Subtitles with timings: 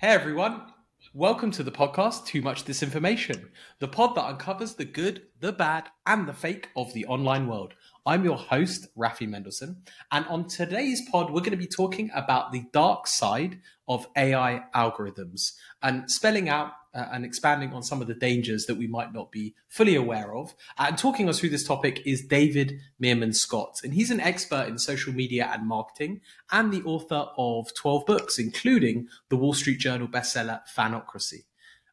[0.00, 0.62] Hey everyone,
[1.12, 3.48] welcome to the podcast Too Much Disinformation,
[3.80, 7.74] the pod that uncovers the good, the bad, and the fake of the online world.
[8.06, 9.82] I'm your host, Rafi Mendelsohn,
[10.12, 13.58] and on today's pod, we're going to be talking about the dark side
[13.88, 18.76] of AI algorithms and spelling out uh, and expanding on some of the dangers that
[18.76, 20.54] we might not be fully aware of.
[20.78, 24.68] Uh, and talking us through this topic is David Meerman Scott, and he's an expert
[24.68, 29.78] in social media and marketing and the author of 12 books, including the Wall Street
[29.78, 31.44] Journal bestseller Fanocracy.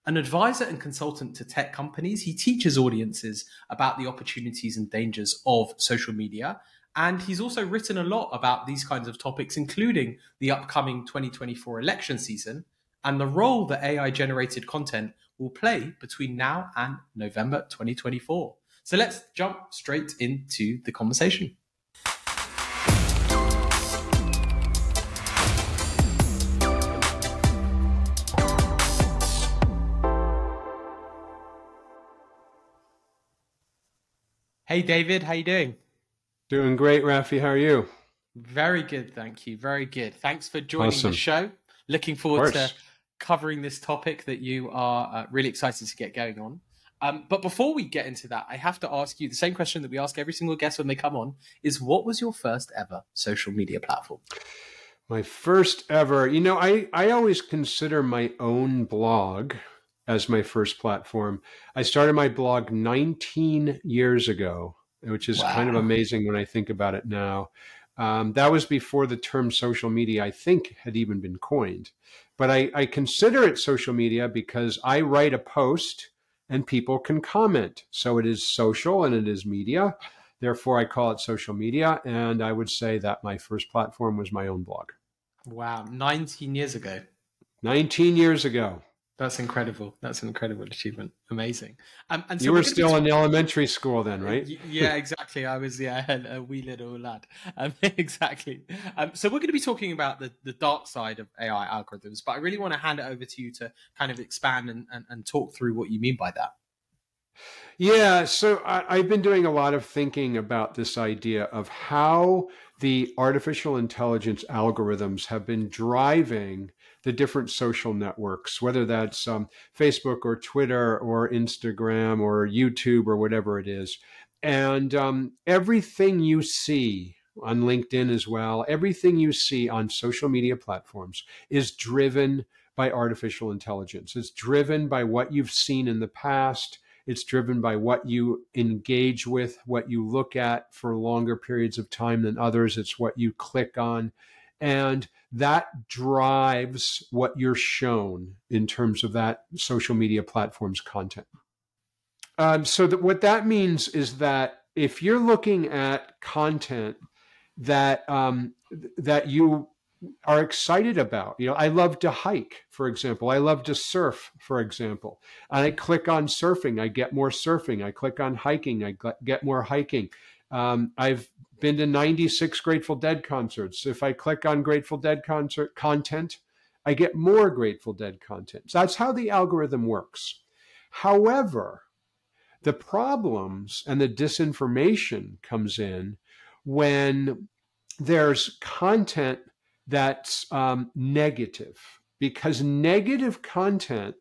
[0.08, 5.42] An advisor and consultant to tech companies, he teaches audiences about the opportunities and dangers
[5.48, 6.62] of social media.
[6.96, 11.80] And he's also written a lot about these kinds of topics, including the upcoming 2024
[11.80, 12.66] election season
[13.06, 18.56] and the role that AI generated content will play between now and November 2024.
[18.84, 21.56] So let's jump straight into the conversation.
[34.68, 35.76] Hey David, how you doing?
[36.50, 37.40] Doing great, Rafi.
[37.40, 37.88] How are you?
[38.36, 39.58] Very good, thank you.
[39.58, 40.16] Very good.
[40.16, 41.12] Thanks for joining awesome.
[41.12, 41.52] the show.
[41.88, 42.72] Looking forward to
[43.20, 46.60] covering this topic that you are uh, really excited to get going on.
[47.02, 49.82] Um, but before we get into that, I have to ask you the same question
[49.82, 52.72] that we ask every single guest when they come on: is what was your first
[52.76, 54.22] ever social media platform?
[55.08, 59.54] My first ever, you know, I I always consider my own blog
[60.08, 61.42] as my first platform.
[61.76, 65.54] I started my blog 19 years ago, which is wow.
[65.54, 67.50] kind of amazing when I think about it now.
[67.98, 71.92] Um, that was before the term social media, I think, had even been coined.
[72.38, 76.10] But I, I consider it social media because I write a post
[76.50, 77.86] and people can comment.
[77.92, 79.96] So it is social and it is media.
[80.42, 82.02] Therefore, I call it social media.
[82.06, 84.92] And I would say that my first platform was my own blog.
[85.48, 87.02] Wow, 19 years ago.
[87.64, 88.82] 19 years ago.
[89.18, 89.96] That's incredible.
[90.02, 91.12] That's an incredible achievement.
[91.32, 91.78] Amazing.
[92.10, 94.46] Um, and so you were still in the elementary school then, right?
[94.68, 95.46] Yeah, exactly.
[95.46, 97.26] I was yeah a wee little lad.
[97.56, 98.66] Um, exactly.
[98.98, 102.22] Um, so we're going to be talking about the, the dark side of AI algorithms,
[102.26, 104.86] but I really want to hand it over to you to kind of expand and,
[104.92, 106.52] and, and talk through what you mean by that.
[107.78, 112.48] Yeah, so I, have been doing a lot of thinking about this idea of how
[112.80, 116.72] the artificial intelligence algorithms have been driving
[117.06, 123.16] the different social networks, whether that's um, Facebook or Twitter or Instagram or YouTube or
[123.16, 124.00] whatever it is.
[124.42, 130.56] And um, everything you see on LinkedIn as well, everything you see on social media
[130.56, 132.44] platforms is driven
[132.76, 134.16] by artificial intelligence.
[134.16, 136.80] It's driven by what you've seen in the past.
[137.06, 141.88] It's driven by what you engage with, what you look at for longer periods of
[141.92, 142.80] time than others.
[142.80, 144.12] It's what you click on.
[144.62, 151.28] And that drives what you're shown in terms of that social media platform's content.
[152.38, 156.98] Um, so that what that means is that if you're looking at content
[157.58, 158.54] that um,
[158.98, 159.68] that you
[160.26, 163.30] are excited about, you know, I love to hike, for example.
[163.30, 165.22] I love to surf, for example.
[165.50, 167.84] And I click on surfing, I get more surfing.
[167.84, 170.10] I click on hiking, I get more hiking.
[170.52, 171.30] Um, I've
[171.60, 173.86] been to 96 Grateful Dead concerts.
[173.86, 176.40] If I click on Grateful Dead concert content,
[176.86, 178.72] I get more Grateful Dead content.
[178.72, 180.42] So that's how the algorithm works.
[180.92, 181.84] However,
[182.64, 186.18] the problems and the disinformation comes in
[186.64, 187.48] when
[188.00, 189.40] there's content
[189.88, 191.80] that's um, negative,
[192.20, 194.16] because negative content,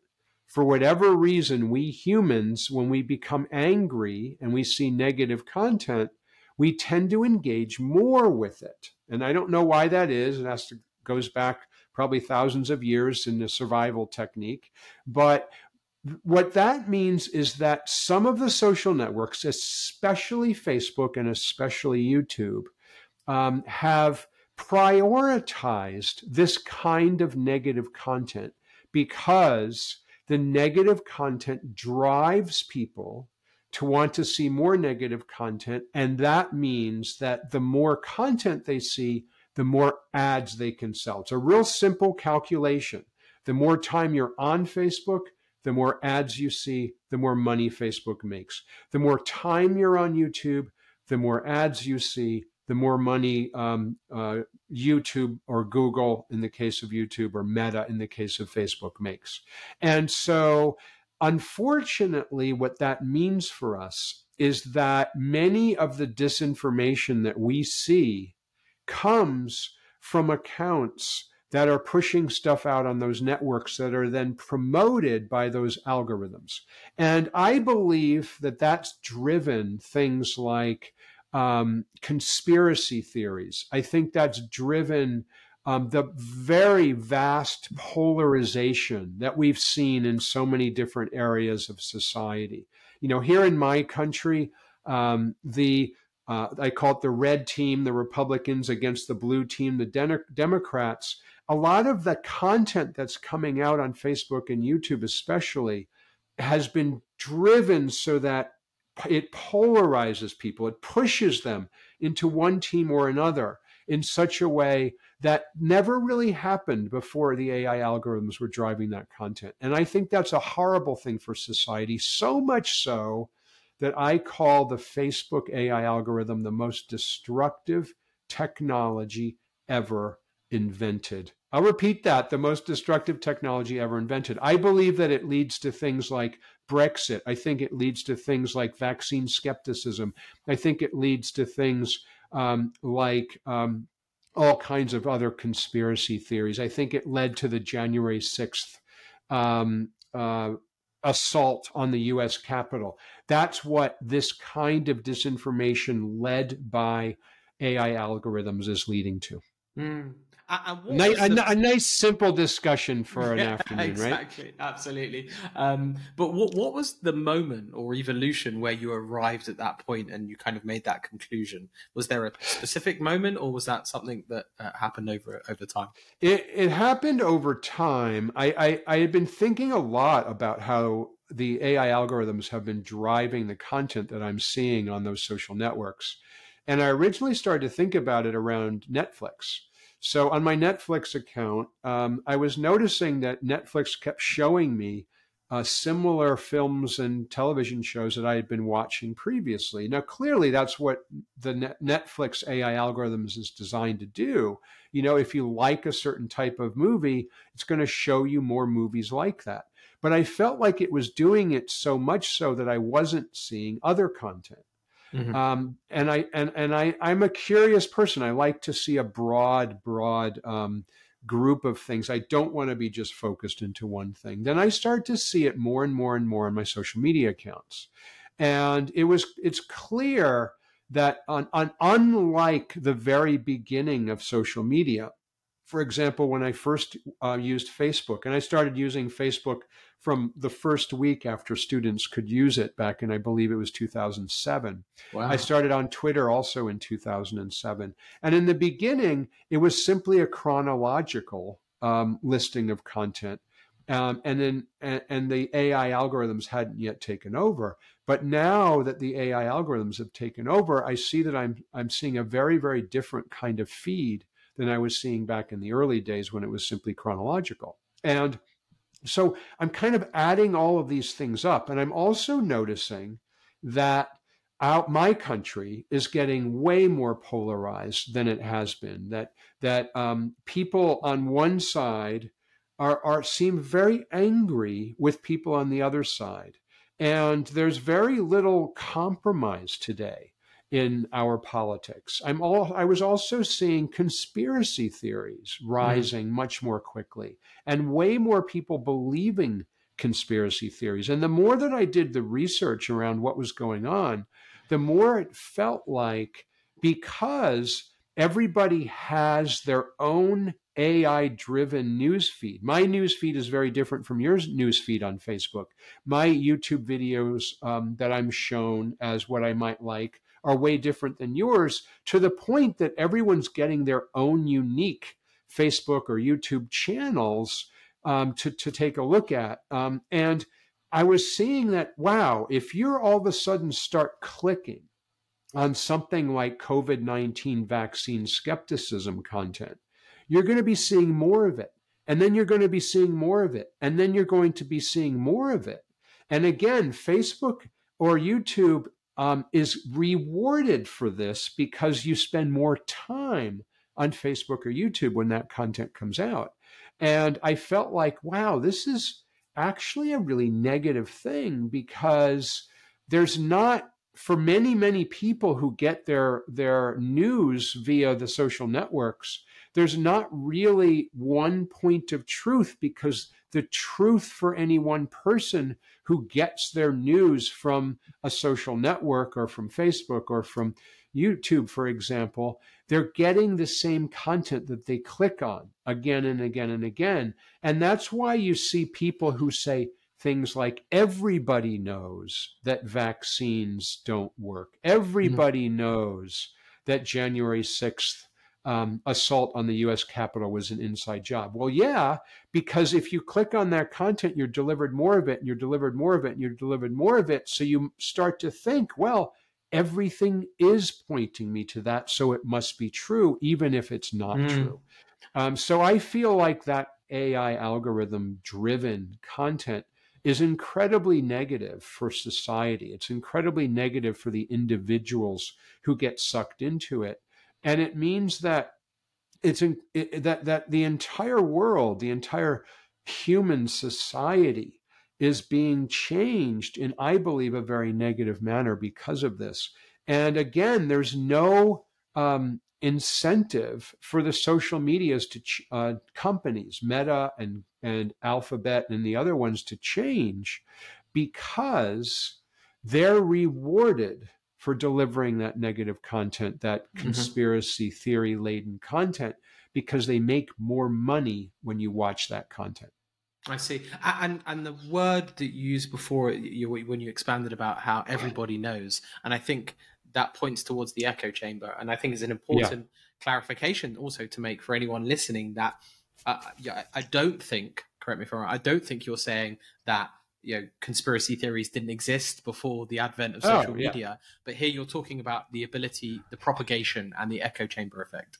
[0.47, 6.11] for whatever reason, we humans, when we become angry and we see negative content,
[6.57, 8.91] we tend to engage more with it.
[9.09, 10.39] And I don't know why that is.
[10.39, 11.61] It has to, goes back
[11.93, 14.71] probably thousands of years in the survival technique.
[15.07, 15.49] But
[16.23, 22.65] what that means is that some of the social networks, especially Facebook and especially YouTube,
[23.27, 24.27] um, have
[24.57, 28.53] prioritized this kind of negative content
[28.91, 29.97] because
[30.27, 33.29] the negative content drives people
[33.75, 35.83] to want to see more negative content.
[35.93, 39.25] And that means that the more content they see,
[39.55, 41.19] the more ads they can sell.
[41.19, 43.03] It's a real simple calculation.
[43.43, 45.25] The more time you're on Facebook,
[45.65, 48.63] the more ads you see, the more money Facebook makes.
[48.91, 50.67] The more time you're on YouTube,
[51.09, 54.37] the more ads you see, the more money um, uh,
[54.73, 59.01] YouTube or Google, in the case of YouTube, or Meta, in the case of Facebook,
[59.01, 59.41] makes.
[59.81, 60.77] And so
[61.21, 68.35] Unfortunately, what that means for us is that many of the disinformation that we see
[68.85, 75.29] comes from accounts that are pushing stuff out on those networks that are then promoted
[75.29, 76.59] by those algorithms.
[76.97, 80.93] And I believe that that's driven things like
[81.33, 83.67] um, conspiracy theories.
[83.71, 85.25] I think that's driven
[85.65, 92.67] um, the very vast polarization that we've seen in so many different areas of society.
[93.01, 94.51] You know, here in my country,
[94.85, 95.93] um, the
[96.27, 100.19] uh, I call it the red team, the Republicans against the blue team, the De-
[100.33, 101.21] Democrats.
[101.49, 105.87] A lot of the content that's coming out on Facebook and YouTube, especially,
[106.39, 108.53] has been driven so that
[109.07, 111.69] it polarizes people, it pushes them
[111.99, 117.51] into one team or another in such a way that never really happened before the
[117.51, 119.55] AI algorithms were driving that content.
[119.61, 123.29] And I think that's a horrible thing for society, so much so
[123.79, 127.93] that I call the Facebook AI algorithm the most destructive
[128.29, 130.19] technology ever
[130.51, 131.31] invented.
[131.51, 134.37] I'll repeat that the most destructive technology ever invented.
[134.41, 136.39] I believe that it leads to things like
[136.69, 137.21] Brexit.
[137.25, 140.13] I think it leads to things like vaccine skepticism.
[140.47, 141.99] I think it leads to things
[142.31, 143.87] um, like um,
[144.35, 146.59] all kinds of other conspiracy theories.
[146.59, 148.77] I think it led to the January 6th
[149.29, 150.53] um, uh,
[151.03, 152.97] assault on the US Capitol.
[153.27, 157.17] That's what this kind of disinformation led by
[157.61, 159.41] AI algorithms is leading to.
[159.77, 160.13] Mm.
[160.47, 161.43] Nice, the...
[161.43, 164.21] a, a, nice simple discussion for an yeah, afternoon, exactly, right?
[164.21, 165.29] Exactly, absolutely.
[165.55, 170.11] Um, but what what was the moment or evolution where you arrived at that point
[170.11, 171.69] and you kind of made that conclusion?
[171.95, 175.87] Was there a specific moment, or was that something that uh, happened over over time?
[176.21, 178.31] It it happened over time.
[178.35, 182.83] I, I I had been thinking a lot about how the AI algorithms have been
[182.83, 186.17] driving the content that I'm seeing on those social networks.
[186.67, 189.59] And I originally started to think about it around Netflix.
[189.99, 195.07] So on my Netflix account, um, I was noticing that Netflix kept showing me
[195.51, 199.87] uh, similar films and television shows that I had been watching previously.
[199.87, 201.05] Now, clearly, that's what
[201.39, 204.59] the Net- Netflix AI algorithms is designed to do.
[204.91, 208.41] You know, if you like a certain type of movie, it's going to show you
[208.41, 209.65] more movies like that.
[210.01, 213.79] But I felt like it was doing it so much so that I wasn't seeing
[213.83, 214.64] other content.
[215.15, 215.35] Mm-hmm.
[215.35, 218.21] Um, and I and and I I'm a curious person.
[218.21, 220.85] I like to see a broad broad um,
[221.25, 222.09] group of things.
[222.09, 224.43] I don't want to be just focused into one thing.
[224.43, 227.29] Then I start to see it more and more and more on my social media
[227.29, 227.87] accounts,
[228.37, 230.51] and it was it's clear
[230.89, 235.11] that on, on unlike the very beginning of social media,
[235.65, 239.61] for example, when I first uh, used Facebook, and I started using Facebook
[240.05, 243.71] from the first week after students could use it back in, I believe it was
[243.71, 244.83] 2007.
[245.11, 245.27] Wow.
[245.27, 247.95] I started on Twitter also in 2007.
[248.21, 253.41] And in the beginning, it was simply a chronological um, listing of content.
[253.89, 257.75] Um, and then and, and, the AI algorithms hadn't yet taken over.
[258.05, 262.17] But now that the AI algorithms have taken over, I see that I'm I'm seeing
[262.17, 264.25] a very very different kind of feed
[264.57, 267.77] than I was seeing back in the early days when it was simply chronological.
[268.03, 268.39] And
[269.05, 271.69] so I'm kind of adding all of these things up.
[271.69, 273.19] And I'm also noticing
[273.63, 274.09] that
[274.61, 279.09] out my country is getting way more polarized than it has been.
[279.09, 279.31] That
[279.61, 282.31] that um, people on one side
[282.79, 286.57] are, are seem very angry with people on the other side,
[286.99, 290.31] and there's very little compromise today
[290.75, 292.21] in our politics.
[292.25, 295.71] I'm all I was also seeing conspiracy theories mm-hmm.
[295.71, 296.31] rising mm.
[296.31, 299.65] much more quickly and way more people believing
[299.97, 301.07] conspiracy theories.
[301.07, 304.25] And the more that I did the research around what was going on,
[304.67, 306.45] the more it felt like
[306.81, 312.61] because everybody has their own AI driven news feed.
[312.61, 315.67] My news feed is very different from your news feed on Facebook.
[316.05, 321.17] My YouTube videos um, that I'm shown as what I might like are way different
[321.17, 325.17] than yours to the point that everyone's getting their own unique
[325.51, 327.69] Facebook or YouTube channels
[328.05, 329.59] um, to, to take a look at.
[329.71, 330.45] Um, and
[330.91, 334.83] I was seeing that, wow, if you're all of a sudden start clicking
[335.55, 339.77] on something like COVID 19 vaccine skepticism content,
[340.27, 341.71] you're going to be seeing more of it.
[342.07, 343.71] And then you're going to be seeing more of it.
[343.81, 345.83] And then you're going to be seeing more of it.
[346.29, 348.85] And again, Facebook or YouTube
[349.17, 353.63] um, is rewarded for this because you spend more time
[353.97, 356.53] on Facebook or YouTube when that content comes out.
[356.99, 359.23] And I felt like, wow, this is
[359.55, 362.67] actually a really negative thing because
[363.07, 369.43] there's not for many many people who get their their news via the social networks
[369.73, 376.27] there's not really one point of truth because the truth for any one person who
[376.27, 380.75] gets their news from a social network or from Facebook or from
[381.15, 382.59] YouTube, for example,
[382.89, 387.33] they're getting the same content that they click on again and again and again.
[387.63, 389.87] And that's why you see people who say
[390.19, 395.77] things like everybody knows that vaccines don't work, everybody mm-hmm.
[395.77, 396.49] knows
[396.87, 398.23] that January 6th
[398.65, 401.51] um, assault on the US Capitol was an inside job.
[401.53, 402.17] Well, yeah,
[402.51, 405.95] because if you click on that content, you're delivered more of it, and you're delivered
[405.95, 407.47] more of it, and you're delivered more of it.
[407.47, 409.33] So you start to think, well,
[409.71, 412.09] everything is pointing me to that.
[412.09, 414.49] So it must be true, even if it's not mm.
[414.49, 414.79] true.
[415.35, 419.85] Um, so I feel like that AI algorithm driven content
[420.23, 422.87] is incredibly negative for society.
[422.87, 425.53] It's incredibly negative for the individuals
[425.83, 427.21] who get sucked into it
[427.65, 428.73] and it means that
[429.43, 432.63] it's in, it, that that the entire world, the entire
[433.05, 434.79] human society
[435.19, 439.71] is being changed in, I believe, a very negative manner because of this.
[440.07, 447.31] And again, there's no um, incentive for the social medias to ch- uh, companies, Meta
[447.39, 450.63] and and Alphabet and the other ones to change
[451.13, 452.37] because
[452.83, 454.29] they're rewarded
[454.65, 457.03] for delivering that negative content, that mm-hmm.
[457.03, 457.97] conspiracy mm-hmm.
[457.97, 459.35] theory laden content,
[459.73, 462.91] because they make more money when you watch that content.
[463.47, 467.77] I see, and and the word that you used before you, when you expanded about
[467.77, 469.75] how everybody knows, and I think
[470.13, 473.23] that points towards the echo chamber, and I think is an important yeah.
[473.23, 475.75] clarification also to make for anyone listening that
[476.25, 476.37] uh,
[476.95, 480.09] I don't think, correct me if I'm wrong, I don't think you're saying that
[480.45, 483.87] you know conspiracy theories didn't exist before the advent of oh, social oh, yeah.
[483.87, 488.37] media but here you're talking about the ability the propagation and the echo chamber effect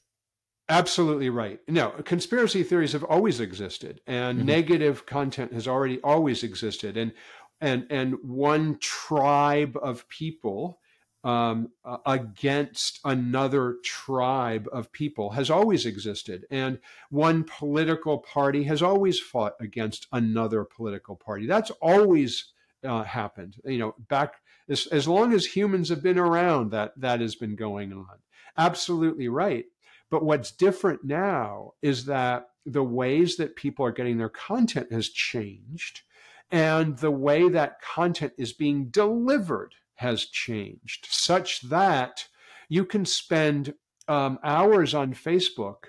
[0.70, 4.48] absolutely right no conspiracy theories have always existed and mm-hmm.
[4.48, 7.12] negative content has already always existed and
[7.60, 10.80] and and one tribe of people
[11.26, 11.72] um,
[12.06, 16.46] against another tribe of people has always existed.
[16.52, 16.78] And
[17.10, 21.48] one political party has always fought against another political party.
[21.48, 22.54] That's always
[22.84, 23.56] uh, happened.
[23.66, 24.36] You know, back
[24.70, 28.20] as, as long as humans have been around, that, that has been going on.
[28.56, 29.66] Absolutely right.
[30.12, 35.10] But what's different now is that the ways that people are getting their content has
[35.10, 36.02] changed
[36.52, 42.28] and the way that content is being delivered has changed such that
[42.70, 43.74] you can spend
[44.08, 45.86] um, hours on Facebook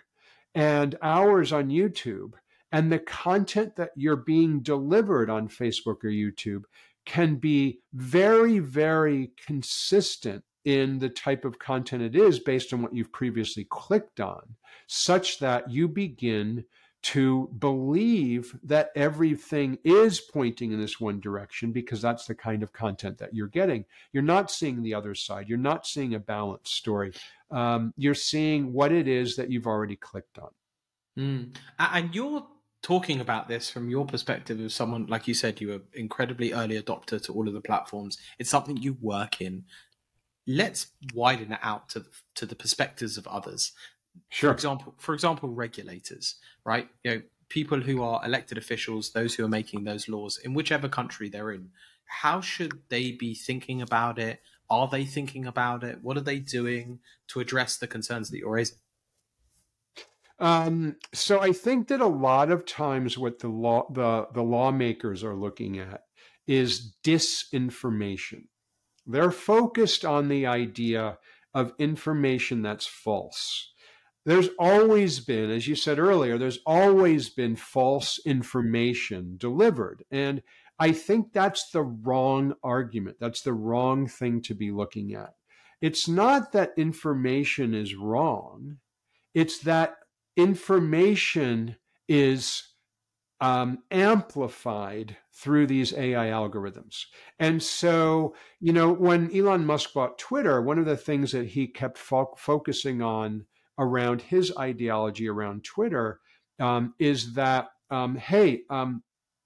[0.55, 2.33] and hours on YouTube,
[2.73, 6.63] and the content that you're being delivered on Facebook or YouTube
[7.05, 12.95] can be very, very consistent in the type of content it is based on what
[12.95, 14.43] you've previously clicked on,
[14.89, 16.65] such that you begin
[17.07, 22.73] to believe that everything is pointing in this one direction because that's the kind of
[22.73, 23.85] content that you're getting.
[24.13, 25.49] You're not seeing the other side.
[25.49, 27.13] You're not seeing a balanced story.
[27.53, 30.51] Um, you're seeing what it is that you've already clicked on.
[31.17, 31.57] Mm.
[31.79, 32.45] And you're
[32.83, 36.83] talking about this from your perspective of someone, like you said, you were incredibly early
[36.83, 38.19] adopter to all of the platforms.
[38.41, 39.63] It's something you work in.
[40.45, 43.73] Let's widen it out to to the perspectives of others.
[44.29, 44.51] Sure.
[44.51, 46.89] For example, for example, regulators, right?
[47.05, 50.89] You know, people who are elected officials, those who are making those laws in whichever
[50.89, 51.71] country they're in.
[52.07, 54.41] How should they be thinking about it?
[54.69, 55.99] Are they thinking about it?
[56.03, 58.79] What are they doing to address the concerns that you're raising?
[60.39, 65.25] Um, so I think that a lot of times what the law the, the lawmakers
[65.25, 66.03] are looking at
[66.47, 68.45] is disinformation.
[69.07, 71.19] They're focused on the idea
[71.55, 73.73] of information that's false
[74.27, 80.05] there's always been, as you said earlier, there's always been false information delivered.
[80.11, 80.43] And
[80.81, 83.19] I think that's the wrong argument.
[83.21, 85.35] That's the wrong thing to be looking at.
[85.81, 88.79] It's not that information is wrong,
[89.33, 89.95] it's that
[90.37, 91.77] information
[92.09, 92.65] is
[93.41, 97.05] um, amplified through these AI algorithms.
[97.39, 101.67] And so, you know, when Elon Musk bought Twitter, one of the things that he
[101.67, 103.45] kept fo- focusing on
[103.79, 106.21] around his ideology around Twitter
[106.59, 109.03] um, is that, um, hey, um,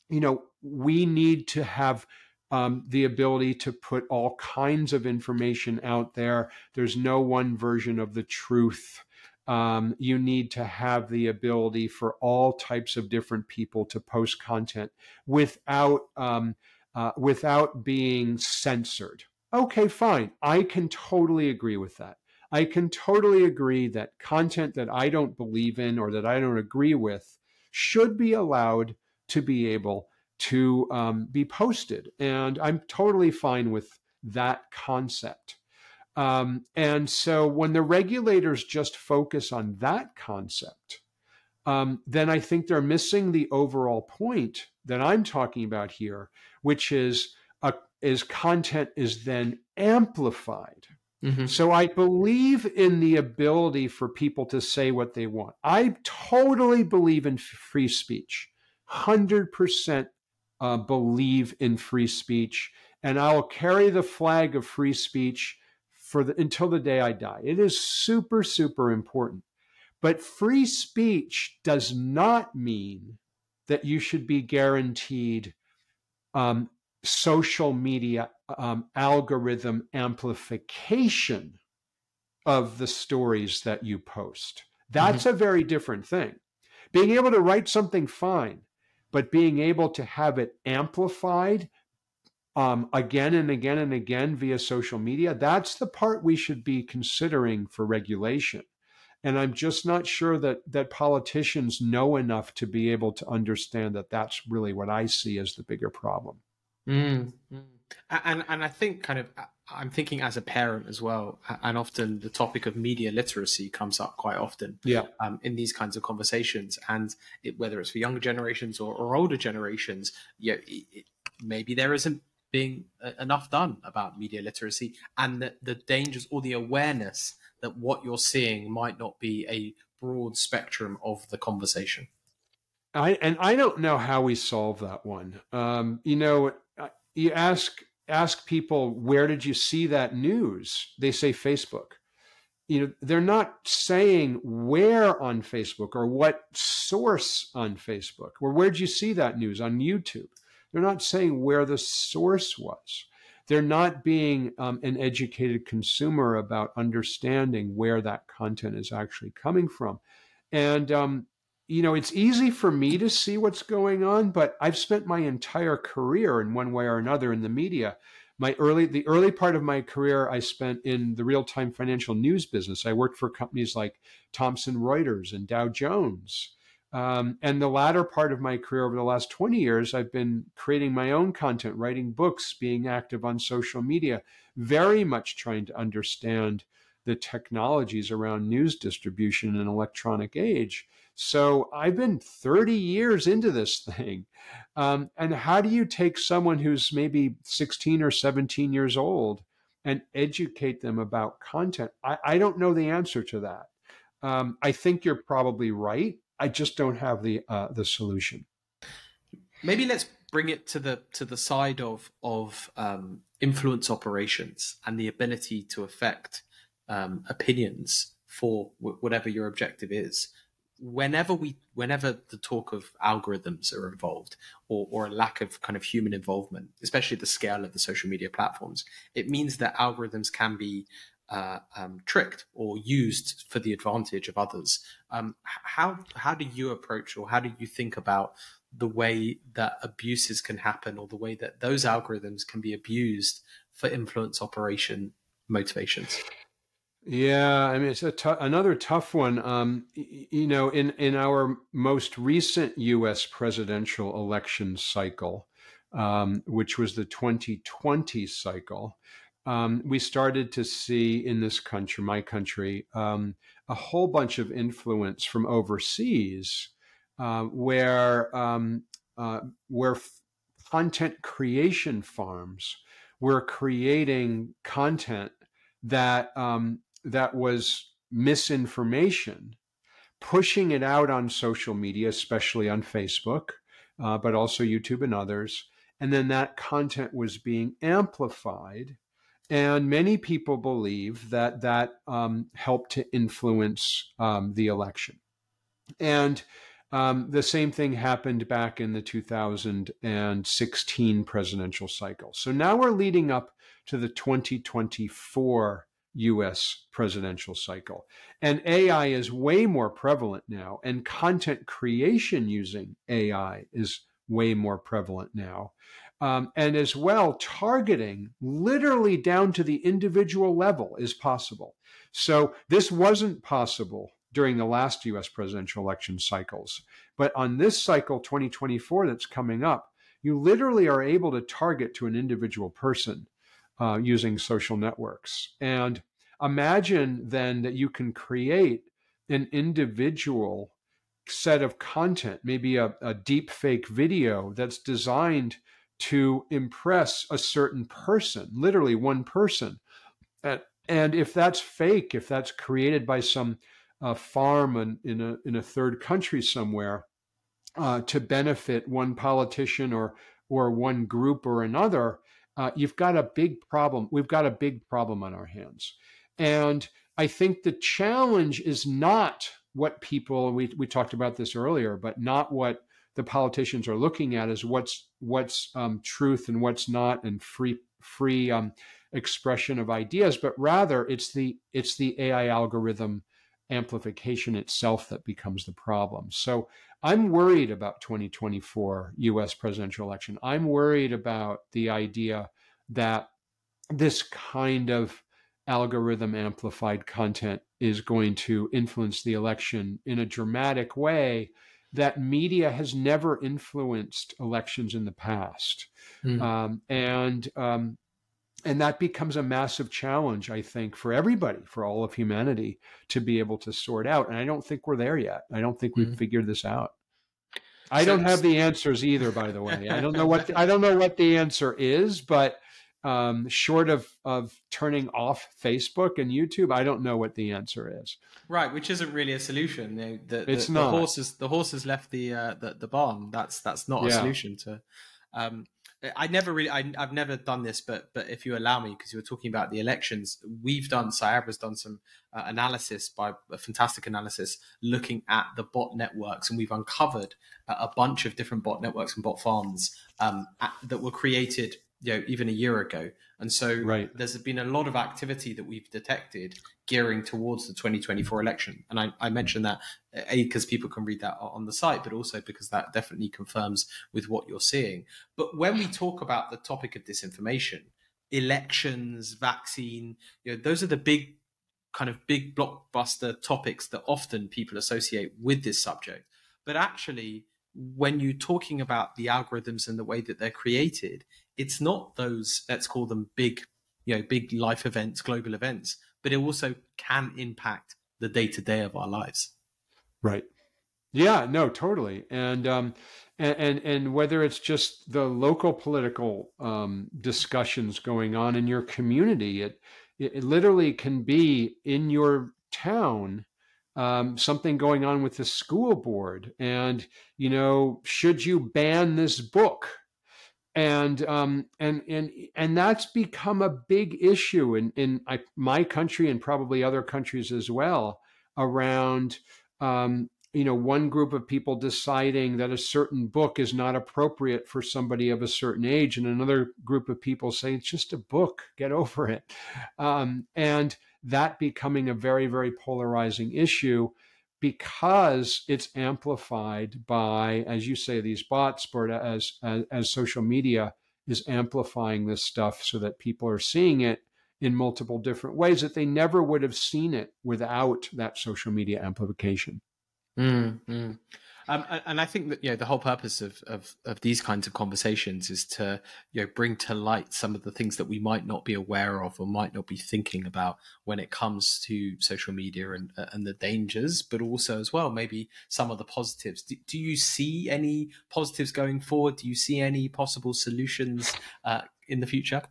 [0.09, 2.07] you know, we need to have
[2.51, 6.51] um, the ability to put all kinds of information out there.
[6.75, 9.03] There's no one version of the truth.
[9.47, 14.43] Um, you need to have the ability for all types of different people to post
[14.43, 14.93] content
[15.27, 16.55] without um,
[16.95, 19.25] uh, without being censored.
[19.53, 20.33] Okay, fine.
[20.43, 22.19] I can totally agree with that.
[22.53, 26.59] I can totally agree that content that I don't believe in or that I don't
[26.59, 27.39] agree with
[27.71, 28.97] should be allowed
[29.29, 32.11] to be able to um, be posted.
[32.19, 35.57] And I'm totally fine with that concept.
[36.17, 41.03] Um, and so when the regulators just focus on that concept,
[41.67, 46.31] um, then I think they're missing the overall point that I'm talking about here,
[46.63, 50.87] which is a, is content is then amplified.
[51.25, 51.47] Mm-hmm.
[51.47, 55.55] So I believe in the ability for people to say what they want.
[55.63, 58.49] I totally believe in free speech.
[58.91, 60.07] 100%
[60.61, 62.73] uh, believe in free speech
[63.03, 65.59] and I will carry the flag of free speech
[65.99, 67.41] for the, until the day I die.
[67.45, 69.43] It is super super important.
[70.03, 73.19] But free speech does not mean
[73.69, 75.55] that you should be guaranteed
[76.35, 76.71] um,
[77.03, 81.55] social media um, algorithm amplification
[82.47, 84.65] of the stories that you post.
[84.91, 85.35] That's mm-hmm.
[85.35, 86.35] a very different thing.
[86.93, 88.63] Being able to write something fine,
[89.13, 91.69] but being able to have it amplified
[92.57, 96.83] um, again and again and again via social media, that's the part we should be
[96.83, 98.63] considering for regulation.
[99.23, 103.95] And I'm just not sure that that politicians know enough to be able to understand
[103.95, 106.39] that that's really what I see as the bigger problem.
[106.91, 107.33] Mm.
[108.11, 109.27] And and I think kind of
[109.73, 114.01] I'm thinking as a parent as well, and often the topic of media literacy comes
[114.01, 114.79] up quite often.
[114.85, 115.05] Yeah.
[115.21, 119.15] Um, in these kinds of conversations, and it, whether it's for younger generations or, or
[119.15, 121.05] older generations, yeah, it,
[121.43, 126.41] maybe there isn't being uh, enough done about media literacy and the, the dangers or
[126.41, 132.09] the awareness that what you're seeing might not be a broad spectrum of the conversation.
[132.93, 135.41] I and I don't know how we solve that one.
[135.53, 136.53] Um, you know,
[137.15, 140.95] you ask ask people where did you see that news?
[140.99, 141.93] They say Facebook.
[142.69, 148.79] You know, they're not saying where on Facebook or what source on Facebook or where'd
[148.79, 150.29] you see that news on YouTube.
[150.73, 153.07] They're not saying where the source was
[153.51, 159.67] they're not being um, an educated consumer about understanding where that content is actually coming
[159.67, 159.99] from.
[160.53, 161.27] And, um,
[161.71, 165.21] you know, it's easy for me to see what's going on, but I've spent my
[165.21, 167.97] entire career in one way or another in the media.
[168.39, 172.17] My early, the early part of my career, I spent in the real time financial
[172.17, 172.87] news business.
[172.87, 174.01] I worked for companies like
[174.33, 176.57] Thomson Reuters and Dow Jones.
[176.93, 180.47] Um, and the latter part of my career over the last 20 years, I've been
[180.57, 184.23] creating my own content, writing books, being active on social media,
[184.57, 186.65] very much trying to understand
[187.05, 190.87] the technologies around news distribution in an electronic age.
[191.15, 194.27] So I've been 30 years into this thing.
[194.77, 199.43] Um, and how do you take someone who's maybe 16 or 17 years old
[199.85, 201.91] and educate them about content?
[202.05, 203.67] I, I don't know the answer to that.
[204.23, 206.17] Um, I think you're probably right.
[206.39, 208.47] I just don't have the uh, the solution.
[209.63, 214.99] Maybe let's bring it to the to the side of of um, influence operations and
[214.99, 216.43] the ability to affect
[216.91, 220.29] um, opinions for w- whatever your objective is.
[220.79, 224.37] Whenever we, whenever the talk of algorithms are involved,
[224.69, 228.11] or, or a lack of kind of human involvement, especially the scale of the social
[228.11, 230.87] media platforms, it means that algorithms can be
[231.29, 234.81] uh, um, tricked or used for the advantage of others.
[235.11, 238.33] Um, how how do you approach or how do you think about
[238.77, 243.43] the way that abuses can happen or the way that those algorithms can be abused
[243.73, 245.13] for influence operation
[245.49, 246.21] motivations?
[247.07, 249.39] Yeah, I mean it's a t- another tough one.
[249.45, 253.27] Um, you know, in in our most recent U.S.
[253.27, 255.49] presidential election cycle,
[255.95, 258.99] um, which was the 2020 cycle,
[259.47, 263.35] um, we started to see in this country, my country, um,
[263.69, 266.69] a whole bunch of influence from overseas,
[267.19, 268.83] uh, where um,
[269.17, 270.21] uh, where f-
[270.71, 272.77] content creation farms
[273.21, 275.33] were creating content
[275.83, 279.57] that um, that was misinformation,
[280.21, 283.51] pushing it out on social media, especially on Facebook,
[284.03, 285.69] uh, but also YouTube and others,
[286.01, 288.97] and then that content was being amplified
[289.51, 295.19] and many people believe that that um, helped to influence um, the election.
[295.99, 296.41] And
[296.93, 302.31] um, the same thing happened back in the 2016 presidential cycle.
[302.33, 303.51] So now we're leading up
[303.87, 308.07] to the 2024 US presidential cycle.
[308.43, 314.79] And AI is way more prevalent now, and content creation using AI is way more
[314.79, 315.73] prevalent now.
[316.21, 321.77] Um, and as well, targeting literally down to the individual level is possible.
[322.13, 326.83] So this wasn't possible during the last US presidential election cycles.
[327.17, 329.91] But on this cycle, 2024, that's coming up,
[330.23, 333.27] you literally are able to target to an individual person
[333.81, 335.55] uh, using social networks.
[335.61, 336.03] And
[336.43, 338.83] imagine then that you can create
[339.29, 340.73] an individual
[341.29, 345.57] set of content, maybe a, a deep fake video that's designed
[345.99, 349.79] to impress a certain person, literally one person.
[350.43, 353.59] And, and if that's fake, if that's created by some
[354.03, 357.05] uh, farm in, in, a, in a third country somewhere
[357.77, 360.15] uh, to benefit one politician or,
[360.49, 362.19] or one group or another,
[362.57, 364.09] uh, you've got a big problem.
[364.11, 365.95] We've got a big problem on our hands.
[366.39, 366.87] And
[367.17, 372.21] I think the challenge is not what people, we, we talked about this earlier, but
[372.21, 372.83] not what
[373.17, 377.79] the politicians are looking at is what's what's um, truth and what's not, and free
[378.01, 378.73] free um,
[379.13, 380.37] expression of ideas.
[380.37, 383.23] But rather, it's the it's the AI algorithm
[383.71, 386.29] amplification itself that becomes the problem.
[386.31, 386.69] So
[387.03, 389.55] I'm worried about 2024 U.S.
[389.55, 390.39] presidential election.
[390.43, 392.51] I'm worried about the idea
[392.91, 393.31] that
[393.89, 395.23] this kind of
[395.67, 401.51] algorithm amplified content is going to influence the election in a dramatic way
[401.93, 405.89] that media has never influenced elections in the past.
[406.25, 406.41] Mm.
[406.41, 407.99] Um, and um,
[408.65, 413.21] and that becomes a massive challenge, I think, for everybody, for all of humanity to
[413.21, 414.29] be able to sort out.
[414.29, 415.43] And I don't think we're there yet.
[415.53, 416.19] I don't think we've mm.
[416.19, 416.93] figured this out.
[417.91, 419.89] I don't have the answers either, by the way.
[419.89, 422.61] I don't know what the, I don't know what the answer is, but
[423.03, 428.01] um, short of of turning off Facebook and YouTube, I don't know what the answer
[428.03, 428.17] is.
[428.49, 429.97] Right, which isn't really a solution.
[429.97, 430.91] The, the, it's the, not.
[430.91, 433.31] The horses the horses left the uh, the, the barn.
[433.31, 434.81] That's that's not a solution to.
[435.33, 435.67] Um,
[436.17, 439.13] I never really, I, have never done this, but but if you allow me, because
[439.13, 442.01] you were talking about the elections, we've done, Cyabra's done some
[442.33, 447.35] uh, analysis by a fantastic analysis looking at the bot networks, and we've uncovered
[447.69, 452.15] a bunch of different bot networks and bot farms um, at, that were created you
[452.15, 453.11] know even a year ago.
[453.39, 454.11] And so right.
[454.15, 458.85] there's been a lot of activity that we've detected gearing towards the 2024 election.
[458.91, 459.79] And i, I mentioned that
[460.15, 463.87] a because people can read that on the site but also because that definitely confirms
[464.13, 465.05] with what you're seeing.
[465.37, 467.83] But when we talk about the topic of disinformation
[468.33, 471.35] elections vaccine you know those are the big
[471.93, 476.25] kind of big blockbuster topics that often people associate with this subject.
[476.65, 481.25] But actually when you're talking about the algorithms and the way that they're created,
[481.57, 483.61] it's not those let's call them big,
[484.05, 488.61] you know, big life events, global events, but it also can impact the day to
[488.61, 489.55] day of our lives.
[490.23, 490.45] Right.
[491.13, 491.47] Yeah.
[491.49, 491.69] No.
[491.69, 492.25] Totally.
[492.31, 492.95] And um,
[493.39, 498.83] and and, and whether it's just the local political um, discussions going on in your
[498.83, 499.81] community, it
[500.19, 503.45] it literally can be in your town
[503.97, 507.07] um, something going on with the school board and
[507.39, 509.89] you know should you ban this book
[510.75, 515.21] and um, and and and that's become a big issue in in
[515.57, 518.21] my country and probably other countries as well
[518.57, 519.39] around
[519.81, 524.69] um, you know one group of people deciding that a certain book is not appropriate
[524.69, 528.19] for somebody of a certain age and another group of people saying it's just a
[528.19, 528.63] book.
[528.77, 529.43] Get over it.
[529.99, 534.11] Um, and that becoming a very, very polarizing issue
[534.61, 540.95] because it's amplified by, as you say, these bots, but as, as, as social media
[541.27, 544.21] is amplifying this stuff so that people are seeing it
[544.61, 549.03] in multiple different ways that they never would have seen it without that social media
[549.03, 549.81] amplification.
[550.39, 551.19] Mm,
[551.71, 554.67] um, and I think that you know the whole purpose of, of, of these kinds
[554.67, 556.03] of conversations is to
[556.33, 559.23] you know bring to light some of the things that we might not be aware
[559.23, 563.27] of or might not be thinking about when it comes to social media and uh,
[563.33, 566.63] and the dangers, but also as well maybe some of the positives.
[566.63, 569.37] Do, do you see any positives going forward?
[569.37, 571.33] Do you see any possible solutions
[571.65, 572.63] uh, in the future?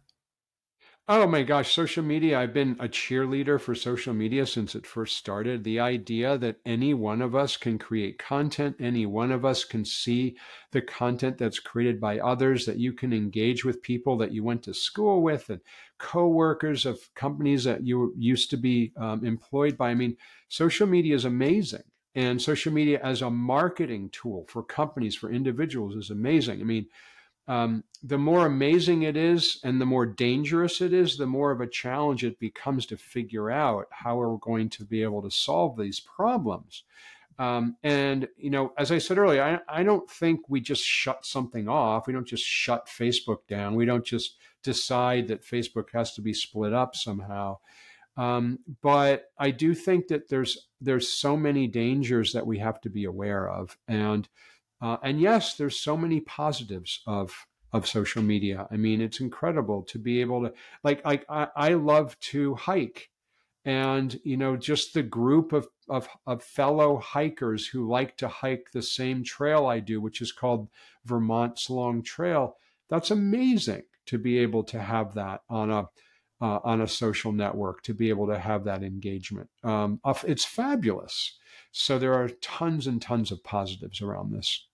[1.11, 2.39] Oh my gosh, social media.
[2.39, 5.63] I've been a cheerleader for social media since it first started.
[5.63, 9.83] The idea that any one of us can create content, any one of us can
[9.83, 10.37] see
[10.71, 14.61] the content that's created by others, that you can engage with people that you went
[14.63, 15.61] to school with and
[15.97, 19.89] coworkers of companies that you used to be um, employed by.
[19.89, 20.15] I mean,
[20.47, 21.83] social media is amazing.
[22.13, 26.61] And social media as a marketing tool for companies, for individuals is amazing.
[26.61, 26.85] I mean,
[27.49, 31.61] um, the more amazing it is and the more dangerous it is, the more of
[31.61, 35.75] a challenge it becomes to figure out how we're going to be able to solve
[35.75, 36.83] these problems.
[37.39, 41.25] Um, and you know, as I said earlier, I, I don't think we just shut
[41.25, 42.05] something off.
[42.05, 43.75] We don't just shut Facebook down.
[43.75, 47.57] We don't just decide that Facebook has to be split up somehow.
[48.15, 52.89] Um, but I do think that there's there's so many dangers that we have to
[52.89, 54.27] be aware of, and
[54.81, 57.33] uh, and yes, there's so many positives of
[57.71, 58.67] of social media.
[58.71, 63.09] I mean, it's incredible to be able to like like I, I love to hike,
[63.65, 68.67] and you know just the group of, of of fellow hikers who like to hike
[68.73, 70.69] the same trail I do, which is called
[71.05, 72.55] Vermont's Long Trail.
[72.89, 75.89] That's amazing to be able to have that on a
[76.41, 79.49] uh, on a social network to be able to have that engagement.
[79.63, 81.37] Um, it's fabulous.
[81.71, 84.68] So there are tons and tons of positives around this.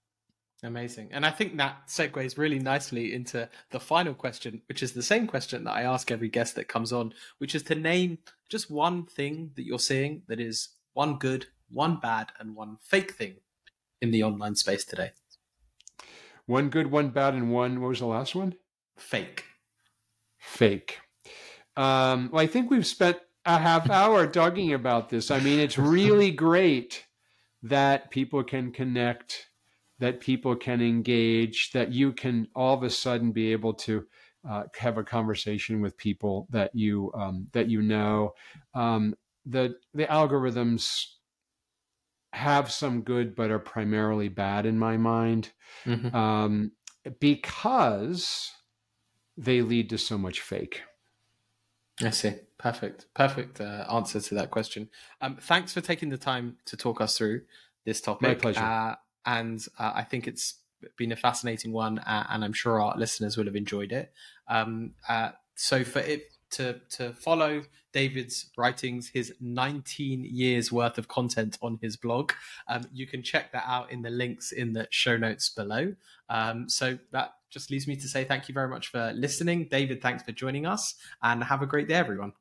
[0.66, 1.10] Amazing.
[1.12, 5.28] And I think that segues really nicely into the final question, which is the same
[5.28, 8.18] question that I ask every guest that comes on, which is to name
[8.50, 13.12] just one thing that you're seeing that is one good, one bad, and one fake
[13.12, 13.36] thing
[14.02, 15.12] in the online space today.
[16.48, 18.56] One good, one bad, and one, what was the last one?
[18.98, 19.44] Fake.
[20.40, 21.00] Fake.
[21.78, 25.30] Um, well, I think we've spent a half hour talking about this.
[25.30, 27.06] I mean, it's really great
[27.62, 29.48] that people can connect,
[30.00, 34.06] that people can engage, that you can all of a sudden be able to
[34.48, 38.34] uh, have a conversation with people that you um, that you know.
[38.74, 41.06] Um, the the algorithms
[42.34, 45.52] have some good, but are primarily bad in my mind,
[45.86, 46.16] mm-hmm.
[46.16, 46.72] um,
[47.20, 48.52] because
[49.38, 50.82] they lead to so much fake.
[52.04, 52.34] I see.
[52.58, 53.06] Perfect.
[53.14, 54.90] Perfect uh, answer to that question.
[55.22, 57.42] Um, thanks for taking the time to talk us through
[57.86, 58.22] this topic.
[58.22, 58.60] My pleasure.
[58.60, 58.96] Uh,
[59.26, 60.56] and uh, I think it's
[60.98, 64.12] been a fascinating one, uh, and I'm sure our listeners will have enjoyed it.
[64.48, 71.08] Um, uh, so for it to to follow David's writings, his 19 years worth of
[71.08, 72.34] content on his blog,
[72.68, 75.96] um, you can check that out in the links in the show notes below.
[76.30, 79.68] Um, so that just leaves me to say thank you very much for listening.
[79.72, 82.34] David, thanks for joining us and have a great day, everyone.